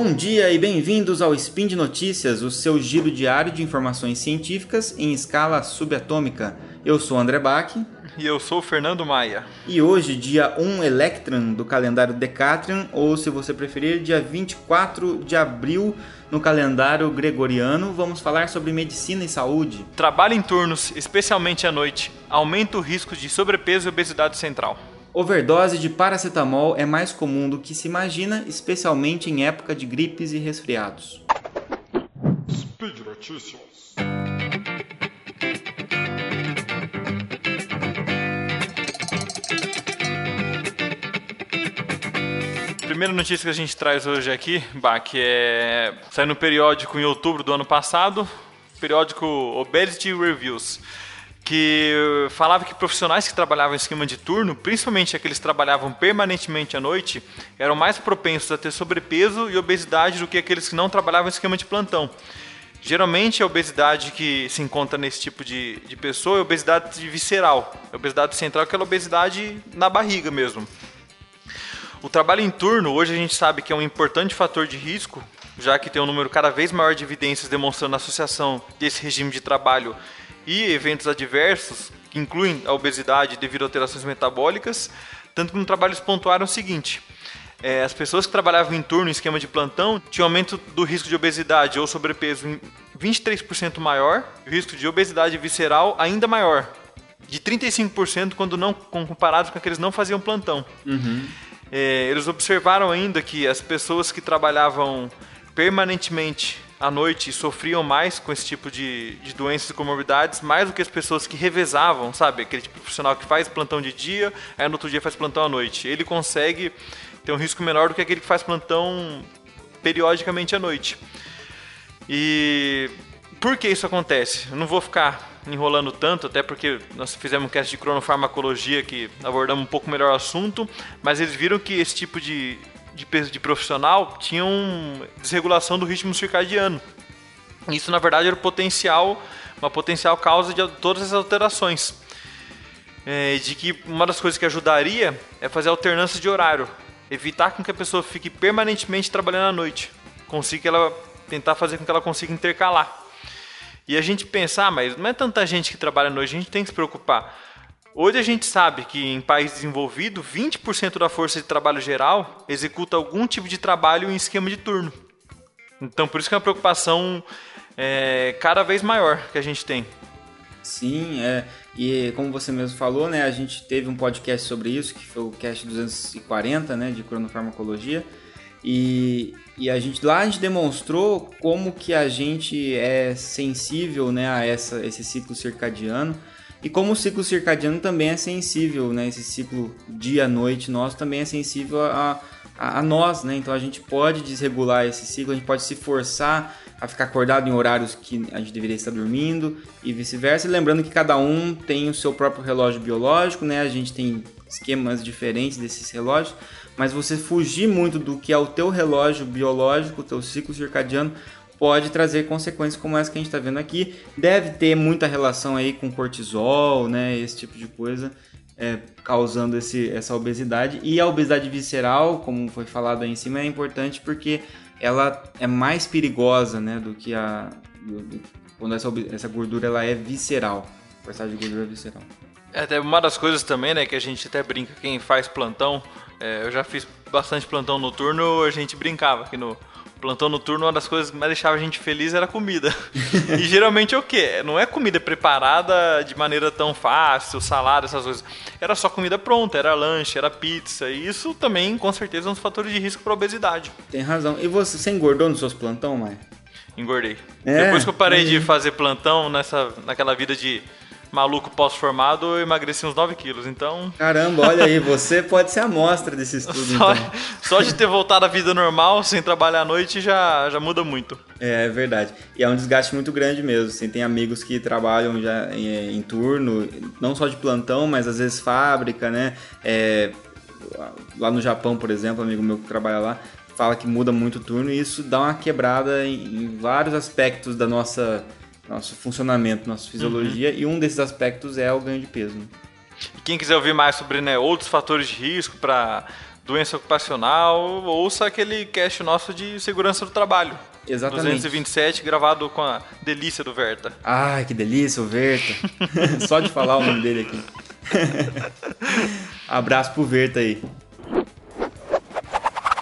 [0.00, 4.94] bom dia e bem-vindos ao Spin de Notícias, o seu giro diário de informações científicas
[4.96, 6.56] em escala subatômica.
[6.84, 7.74] Eu sou André Bach.
[8.16, 9.44] E eu sou o Fernando Maia.
[9.66, 15.34] E hoje, dia 1 Electron do calendário Decatrian, ou se você preferir, dia 24 de
[15.34, 15.96] abril
[16.30, 19.84] no calendário gregoriano, vamos falar sobre medicina e saúde.
[19.96, 24.78] Trabalho em turnos, especialmente à noite, aumenta o risco de sobrepeso e obesidade central.
[25.20, 30.30] Overdose de paracetamol é mais comum do que se imagina, especialmente em época de gripes
[30.32, 31.20] e resfriados.
[32.48, 33.96] Speed Notícias.
[42.86, 47.42] primeira notícia que a gente traz hoje aqui, Bach, é saiu no periódico em outubro
[47.42, 48.26] do ano passado,
[48.80, 50.80] periódico Obesity Reviews
[51.48, 51.94] que
[52.28, 56.80] falava que profissionais que trabalhavam em esquema de turno, principalmente aqueles que trabalhavam permanentemente à
[56.80, 57.22] noite,
[57.58, 61.30] eram mais propensos a ter sobrepeso e obesidade do que aqueles que não trabalhavam em
[61.30, 62.10] esquema de plantão.
[62.82, 67.74] Geralmente a obesidade que se encontra nesse tipo de, de pessoa é obesidade visceral.
[67.90, 70.68] A obesidade central é aquela obesidade na barriga mesmo.
[72.02, 75.24] O trabalho em turno, hoje a gente sabe que é um importante fator de risco,
[75.58, 79.30] já que tem um número cada vez maior de evidências demonstrando a associação desse regime
[79.30, 79.96] de trabalho
[80.48, 84.90] e eventos adversos, que incluem a obesidade devido a alterações metabólicas,
[85.34, 87.02] tanto que no trabalho eles pontuaram o seguinte.
[87.62, 91.06] É, as pessoas que trabalhavam em turno, em esquema de plantão, tinham aumento do risco
[91.06, 92.58] de obesidade ou sobrepeso
[92.98, 96.66] 23% maior, e o risco de obesidade visceral ainda maior,
[97.28, 100.64] de 35% quando não comparados com aqueles que não faziam plantão.
[100.86, 101.28] Uhum.
[101.70, 105.10] É, eles observaram ainda que as pessoas que trabalhavam
[105.54, 110.74] permanentemente à noite sofriam mais com esse tipo de, de doenças e comorbidades, mais do
[110.74, 112.42] que as pessoas que revezavam, sabe?
[112.42, 115.44] Aquele tipo de profissional que faz plantão de dia, aí no outro dia faz plantão
[115.44, 115.88] à noite.
[115.88, 116.72] Ele consegue
[117.24, 119.24] ter um risco menor do que aquele que faz plantão
[119.82, 120.96] periodicamente à noite.
[122.08, 122.88] E
[123.40, 124.48] por que isso acontece?
[124.50, 129.10] Eu não vou ficar enrolando tanto, até porque nós fizemos um cast de cronofarmacologia que
[129.24, 130.68] abordamos um pouco melhor o assunto,
[131.02, 132.58] mas eles viram que esse tipo de,
[133.06, 134.48] de de profissional tinham
[135.18, 136.80] desregulação do ritmo circadiano.
[137.68, 139.22] Isso, na verdade, era potencial,
[139.58, 141.94] uma potencial causa de todas essas alterações.
[143.06, 146.68] É, de que uma das coisas que ajudaria é fazer alternância de horário,
[147.10, 149.90] evitar que a pessoa fique permanentemente trabalhando à noite,
[150.26, 150.90] consiga ela
[151.28, 153.04] tentar fazer com que ela consiga intercalar.
[153.86, 156.38] E a gente pensar, ah, mas não é tanta gente que trabalha à noite, a
[156.38, 157.34] gente tem que se preocupar.
[158.00, 162.96] Hoje a gente sabe que em país desenvolvido, 20% da força de trabalho geral executa
[162.96, 164.92] algum tipo de trabalho em esquema de turno.
[165.82, 167.20] Então, por isso que é uma preocupação
[167.76, 169.84] é, cada vez maior que a gente tem.
[170.62, 171.44] Sim, é,
[171.76, 175.24] e como você mesmo falou, né, a gente teve um podcast sobre isso, que foi
[175.24, 178.06] o cast 240, né, de cronofarmacologia,
[178.62, 184.30] e, e a gente lá a gente demonstrou como que a gente é sensível, né,
[184.30, 186.14] a essa, esse ciclo circadiano,
[186.62, 189.06] e como o ciclo circadiano também é sensível, né?
[189.06, 192.20] Esse ciclo dia-noite nosso também é sensível a,
[192.58, 193.36] a, a, nós, né?
[193.36, 197.48] Então a gente pode desregular esse ciclo, a gente pode se forçar a ficar acordado
[197.48, 200.48] em horários que a gente deveria estar dormindo e vice-versa.
[200.48, 203.60] Lembrando que cada um tem o seu próprio relógio biológico, né?
[203.60, 206.34] A gente tem esquemas diferentes desses relógios,
[206.76, 211.12] mas você fugir muito do que é o teu relógio biológico, o teu ciclo circadiano,
[211.58, 213.96] pode trazer consequências como essa que a gente está vendo aqui.
[214.16, 218.12] Deve ter muita relação aí com cortisol, né, esse tipo de coisa,
[218.56, 220.80] é, causando esse, essa obesidade.
[220.82, 224.40] E a obesidade visceral, como foi falado aí em cima, é importante porque
[224.80, 227.50] ela é mais perigosa, né, do que a
[227.82, 228.20] do, do,
[228.58, 230.66] quando essa, essa gordura ela é visceral,
[231.04, 232.02] porcentagem de gordura visceral.
[232.52, 235.82] É até uma das coisas também, né, que a gente até brinca quem faz plantão.
[236.20, 239.56] É, eu já fiz bastante plantão noturno, a gente brincava aqui no
[240.00, 242.74] plantão noturno, uma das coisas que mais deixava a gente feliz era a comida.
[243.38, 244.42] e geralmente é o quê?
[244.44, 248.24] Não é comida preparada de maneira tão fácil, salada, essas coisas.
[248.60, 250.88] Era só comida pronta, era lanche, era pizza.
[250.90, 253.70] E isso também, com certeza, é um dos fatores de risco para obesidade.
[253.90, 254.36] Tem razão.
[254.40, 256.18] E você, você engordou nos seus plantão, Maia?
[256.76, 257.16] Engordei.
[257.44, 258.24] É, Depois que eu parei é.
[258.24, 260.62] de fazer plantão nessa, naquela vida de
[261.10, 263.92] maluco pós-formado, eu emagreci uns 9 quilos, então...
[263.98, 267.10] Caramba, olha aí, você pode ser a amostra desse estudo, só, então.
[267.42, 271.18] Só de ter voltado à vida normal, sem trabalhar à noite, já, já muda muito.
[271.40, 272.12] É, é verdade.
[272.36, 273.68] E é um desgaste muito grande mesmo.
[273.68, 276.68] Assim, tem amigos que trabalham já em, em turno,
[277.00, 279.36] não só de plantão, mas às vezes fábrica, né?
[279.64, 280.12] É,
[281.18, 283.18] lá no Japão, por exemplo, um amigo meu que trabalha lá,
[283.56, 287.56] fala que muda muito o turno e isso dá uma quebrada em, em vários aspectos
[287.56, 288.24] da nossa
[288.68, 290.56] nosso funcionamento, nossa fisiologia, uhum.
[290.56, 292.36] e um desses aspectos é o ganho de peso.
[292.36, 292.46] Né?
[293.16, 296.06] E quem quiser ouvir mais sobre né, outros fatores de risco para
[296.44, 300.58] doença ocupacional, ouça aquele cast nosso de segurança do trabalho.
[300.86, 301.26] Exatamente.
[301.26, 303.92] 227, gravado com a delícia do Verta.
[304.02, 305.54] Ai, que delícia, o Verta.
[306.26, 307.44] Só de falar o nome dele aqui.
[309.46, 310.62] Abraço pro Verta aí.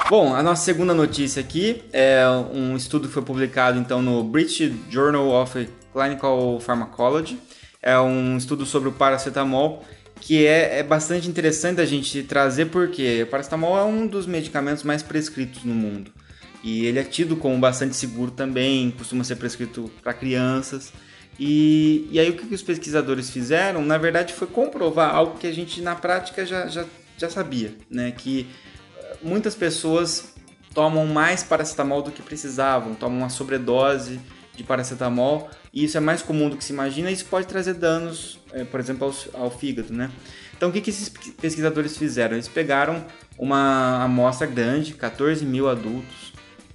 [0.09, 2.23] Bom, a nossa segunda notícia aqui é
[2.55, 7.37] um estudo que foi publicado então no British Journal of Clinical Pharmacology.
[7.83, 9.85] É um estudo sobre o paracetamol
[10.21, 14.85] que é, é bastante interessante a gente trazer porque o paracetamol é um dos medicamentos
[14.85, 16.13] mais prescritos no mundo.
[16.63, 20.93] E ele é tido como bastante seguro também, costuma ser prescrito para crianças.
[21.37, 25.49] E, e aí o que, que os pesquisadores fizeram, na verdade, foi comprovar algo que
[25.49, 26.85] a gente na prática já, já,
[27.19, 28.13] já sabia, né?
[28.13, 28.47] Que
[29.27, 30.35] muitas pessoas
[30.73, 34.21] tomam mais paracetamol do que precisavam, tomam uma sobredose
[34.55, 37.75] de paracetamol e isso é mais comum do que se imagina e isso pode trazer
[37.75, 40.11] danos, é, por exemplo, ao, ao, fígado, né?
[40.57, 42.35] Então, o que, que esses pesquisadores fizeram?
[42.35, 43.05] Eles pegaram
[43.39, 46.26] uma amostra grande, 14 mil adultos,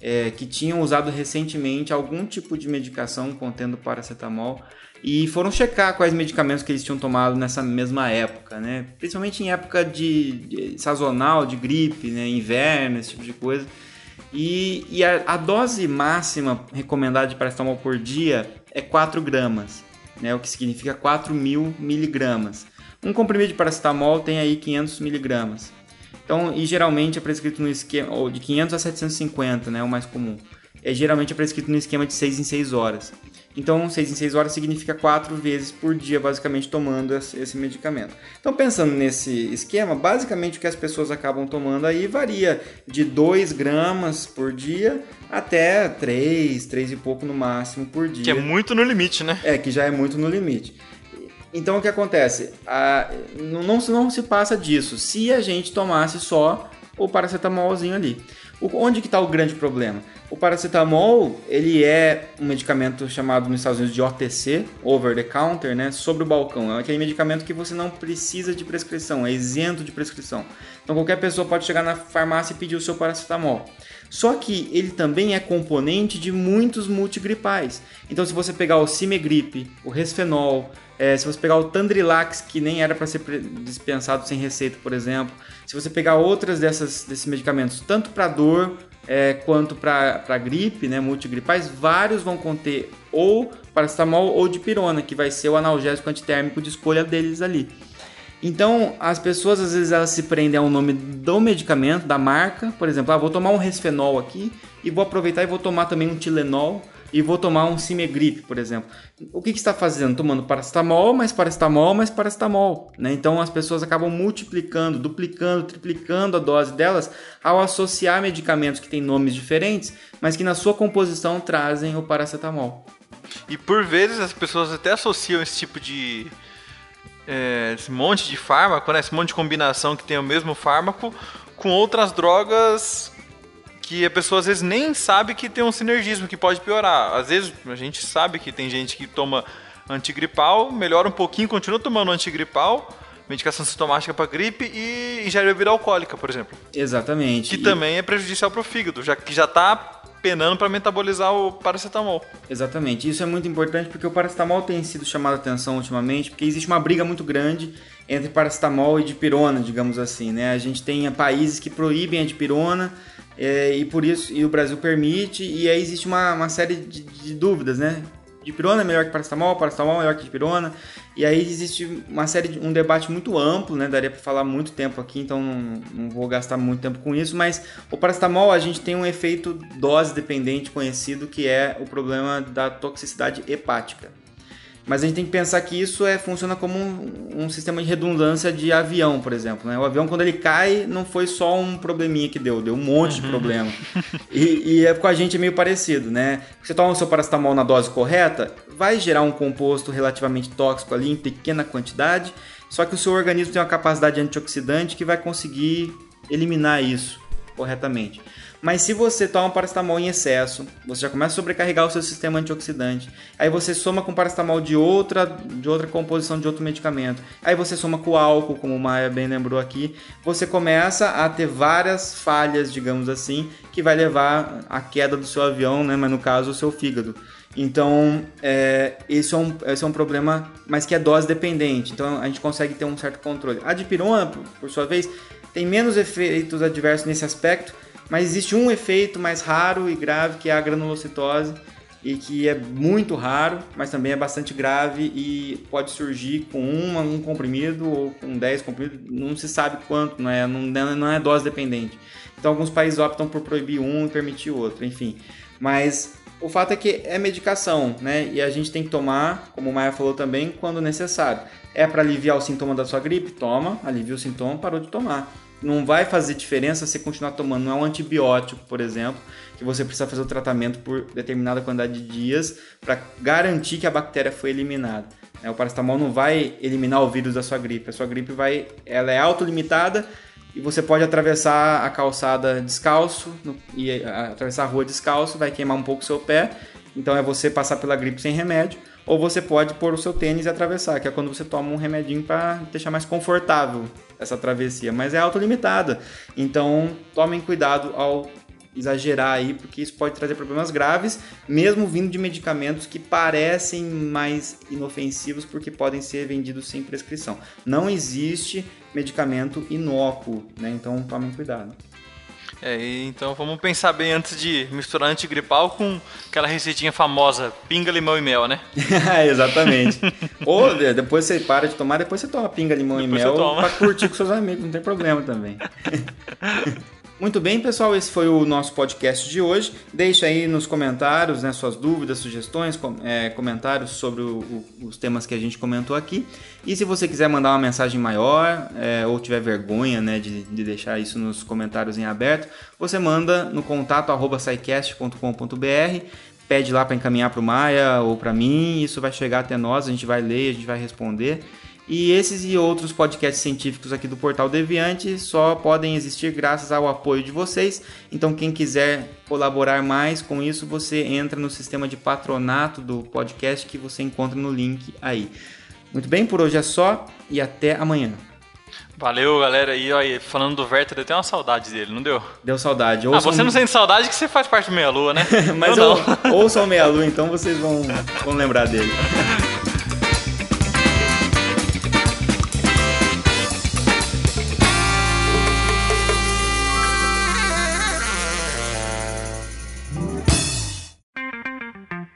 [0.02, 4.60] é, que tinham usado recentemente algum tipo de medicação contendo paracetamol
[5.02, 8.86] e foram checar quais medicamentos que eles tinham tomado nessa mesma época, né?
[8.98, 12.26] Principalmente em época de, de sazonal, de gripe, né?
[12.28, 13.66] Inverno, esse tipo de coisa.
[14.32, 19.84] E, e a, a, dose máxima recomendada de paracetamol por dia é 4 gramas,
[20.20, 20.34] né?
[20.34, 22.66] O que significa 4 mil miligramas.
[23.04, 25.72] Um comprimido de paracetamol tem aí 500 miligramas.
[26.24, 29.82] Então, e geralmente é prescrito no esquema de 500 a 750, né?
[29.82, 30.36] O mais comum.
[30.84, 33.12] É geralmente é prescrito no esquema de 6 em 6 horas.
[33.56, 38.14] Então, 6 em 6 horas significa 4 vezes por dia, basicamente, tomando esse medicamento.
[38.40, 43.52] Então, pensando nesse esquema, basicamente o que as pessoas acabam tomando aí varia de 2
[43.52, 48.24] gramas por dia até 3, 3 e pouco no máximo por dia.
[48.24, 49.38] Que é muito no limite, né?
[49.44, 50.74] É, que já é muito no limite.
[51.52, 52.54] Então, o que acontece?
[52.66, 58.22] A, não, não se passa disso se a gente tomasse só o paracetamolzinho ali.
[58.60, 60.00] O, onde que está o grande problema?
[60.30, 65.74] O paracetamol, ele é um medicamento chamado nos Estados Unidos de OTC, over the counter,
[65.74, 66.74] né, sobre o balcão.
[66.74, 70.44] É aquele medicamento que você não precisa de prescrição, é isento de prescrição.
[70.82, 73.64] Então qualquer pessoa pode chegar na farmácia e pedir o seu paracetamol.
[74.08, 77.82] Só que ele também é componente de muitos multigripais.
[78.08, 82.60] Então se você pegar o Cimegrip, o Resfenol, é, se você pegar o Tandrilax, que
[82.60, 83.20] nem era para ser
[83.64, 85.34] dispensado sem receita, por exemplo,
[85.66, 91.00] se você pegar outras dessas, desses medicamentos, tanto para dor é, quanto para gripe, né,
[91.00, 96.68] multigripais, vários vão conter ou paracetamol ou dipirona, que vai ser o analgésico antitérmico de
[96.68, 97.68] escolha deles ali.
[98.42, 102.88] Então, as pessoas às vezes elas se prendem ao nome do medicamento, da marca, por
[102.88, 104.52] exemplo, ah, vou tomar um resfenol aqui
[104.82, 108.58] e vou aproveitar e vou tomar também um Tilenol e vou tomar um Cimegrip, por
[108.58, 108.90] exemplo.
[109.32, 110.16] O que, que está fazendo?
[110.16, 112.90] Tomando paracetamol, mais paracetamol, mais paracetamol.
[112.98, 113.12] Né?
[113.12, 117.10] Então as pessoas acabam multiplicando, duplicando, triplicando a dose delas
[117.44, 122.86] ao associar medicamentos que têm nomes diferentes, mas que na sua composição trazem o paracetamol.
[123.48, 126.26] E por vezes as pessoas até associam esse tipo de.
[127.26, 128.98] É, esse monte de fármaco, né?
[128.98, 131.14] esse monte de combinação que tem o mesmo fármaco,
[131.54, 133.12] com outras drogas
[133.82, 137.14] que a pessoa às vezes nem sabe que tem um sinergismo que pode piorar.
[137.14, 139.44] Às vezes a gente sabe que tem gente que toma
[139.90, 142.96] antigripal, melhora um pouquinho, continua tomando antigripal,
[143.28, 146.56] medicação sintomática para gripe e ingere bebida alcoólica, por exemplo.
[146.72, 147.50] Exatamente.
[147.50, 147.64] Que e...
[147.64, 152.24] também é prejudicial para o fígado, já que já está penando para metabolizar o paracetamol.
[152.48, 153.08] Exatamente.
[153.08, 156.68] Isso é muito importante porque o paracetamol tem sido chamado a atenção ultimamente, porque existe
[156.68, 157.74] uma briga muito grande
[158.08, 160.52] entre paracetamol e dipirona, digamos assim, né?
[160.52, 162.94] A gente tem países que proíbem a dipirona
[163.36, 167.02] é, e por isso e o Brasil permite, e aí existe uma, uma série de,
[167.02, 168.02] de dúvidas, né?
[168.44, 170.72] Dipirona é melhor que paracetamol, paracetamol é melhor que dipirona,
[171.16, 173.86] e aí existe uma série de, um debate muito amplo, né?
[173.86, 177.36] Daria para falar muito tempo aqui, então não, não, vou gastar muito tempo com isso,
[177.36, 182.40] mas o paracetamol a gente tem um efeito dose dependente conhecido que é o problema
[182.40, 184.21] da toxicidade hepática.
[184.84, 187.88] Mas a gente tem que pensar que isso é, funciona como um, um, sistema de
[187.88, 189.70] redundância de avião, por exemplo.
[189.70, 189.78] Né?
[189.78, 193.16] O avião, quando ele cai, não foi só um probleminha que deu, deu um monte
[193.16, 193.20] uhum.
[193.22, 193.72] de problema.
[194.30, 196.40] E, e é, com a gente é meio parecido, né?
[196.62, 201.10] Você toma o seu paracetamol na dose correta, vai gerar um composto relativamente tóxico ali
[201.10, 202.32] em pequena quantidade,
[202.70, 205.94] só que o seu organismo tem uma capacidade antioxidante que vai conseguir
[206.30, 207.21] eliminar isso
[207.56, 208.20] corretamente.
[208.62, 212.38] Mas se você toma paracetamol em excesso, você já começa a sobrecarregar o seu sistema
[212.38, 213.10] antioxidante.
[213.36, 217.20] Aí você soma com paracetamol de outra, de outra composição de outro medicamento.
[217.42, 219.96] Aí você soma com álcool, como o Maia bem lembrou aqui.
[220.24, 225.42] Você começa a ter várias falhas, digamos assim, que vai levar à queda do seu
[225.42, 225.96] avião, né?
[225.96, 227.16] mas no caso o seu fígado.
[227.56, 231.92] Então, é, esse, é um, esse é um problema, mas que é dose dependente.
[231.92, 233.60] Então, a gente consegue ter um certo controle.
[233.64, 235.08] A dipirona, por, por sua vez,
[235.52, 237.74] tem menos efeitos adversos nesse aspecto,
[238.10, 241.54] mas existe um efeito mais raro e grave que é a granulocitose
[242.04, 246.98] e que é muito raro, mas também é bastante grave e pode surgir com um,
[246.98, 251.20] um comprimido ou com 10 comprimidos, não se sabe quanto, não é, não, não é
[251.20, 251.96] dose dependente.
[252.38, 255.16] Então alguns países optam por proibir um e permitir outro, enfim.
[255.60, 258.28] Mas o fato é que é medicação, né?
[258.32, 261.42] E a gente tem que tomar, como o Maia falou também, quando necessário.
[261.74, 263.30] É para aliviar o sintoma da sua gripe?
[263.30, 265.32] Toma, alivia o sintoma, parou de tomar.
[265.62, 267.64] Não vai fazer diferença você continuar tomando.
[267.64, 269.20] Não é um antibiótico, por exemplo,
[269.56, 273.90] que você precisa fazer o tratamento por determinada quantidade de dias para garantir que a
[273.90, 275.06] bactéria foi eliminada.
[275.42, 277.90] É, o paracetamol não vai eliminar o vírus da sua gripe.
[277.90, 280.06] A sua gripe vai, ela é autolimitada
[280.54, 285.76] e você pode atravessar a calçada descalço no, e atravessar a rua descalço, vai queimar
[285.76, 286.50] um pouco o seu pé.
[286.94, 290.44] Então é você passar pela gripe sem remédio, ou você pode pôr o seu tênis
[290.44, 293.84] e atravessar, que é quando você toma um remedinho para deixar mais confortável
[294.18, 296.00] essa travessia, mas é autolimitada.
[296.36, 298.28] Então tomem cuidado ao
[298.76, 304.58] exagerar aí, porque isso pode trazer problemas graves, mesmo vindo de medicamentos que parecem mais
[304.70, 307.38] inofensivos porque podem ser vendidos sem prescrição.
[307.64, 308.64] Não existe
[308.94, 310.70] medicamento inócuo, né?
[310.70, 311.74] Então tomem cuidado.
[312.64, 318.16] É, então vamos pensar bem antes de misturar antigripal com aquela receitinha famosa, pinga, limão
[318.16, 318.60] e mel, né?
[319.28, 319.98] Exatamente.
[320.46, 323.68] Ou depois você para de tomar, depois você toma pinga, limão depois e mel para
[323.70, 325.58] curtir com seus amigos, não tem problema também.
[327.22, 329.72] Muito bem, pessoal, esse foi o nosso podcast de hoje.
[329.92, 334.96] Deixe aí nos comentários né, suas dúvidas, sugestões, com, é, comentários sobre o, o, os
[334.96, 336.26] temas que a gente comentou aqui.
[336.66, 340.64] E se você quiser mandar uma mensagem maior é, ou tiver vergonha né, de, de,
[340.64, 344.38] deixar isso nos comentários em aberto, você manda no contato arroba
[346.48, 349.86] pede lá para encaminhar para o Maia ou para mim, isso vai chegar até nós,
[349.86, 351.44] a gente vai ler, a gente vai responder.
[351.94, 356.88] E esses e outros podcasts científicos aqui do Portal Deviante só podem existir graças ao
[356.88, 357.82] apoio de vocês.
[358.10, 363.66] Então, quem quiser colaborar mais com isso, você entra no sistema de patronato do podcast
[363.66, 365.30] que você encontra no link aí.
[365.92, 368.14] Muito bem, por hoje é só e até amanhã.
[368.96, 369.76] Valeu, galera.
[369.76, 372.22] E aí, falando do Werther, eu tenho uma saudade dele, não deu?
[372.42, 373.06] Deu saudade.
[373.06, 373.18] Ouçam...
[373.18, 375.26] Ah, você não sente saudade que você faz parte do Meia Lua, né?
[375.58, 375.94] Mas eu
[376.24, 376.36] não.
[376.36, 377.82] ouçam o Meia Lua, então vocês vão,
[378.24, 378.90] vão lembrar dele.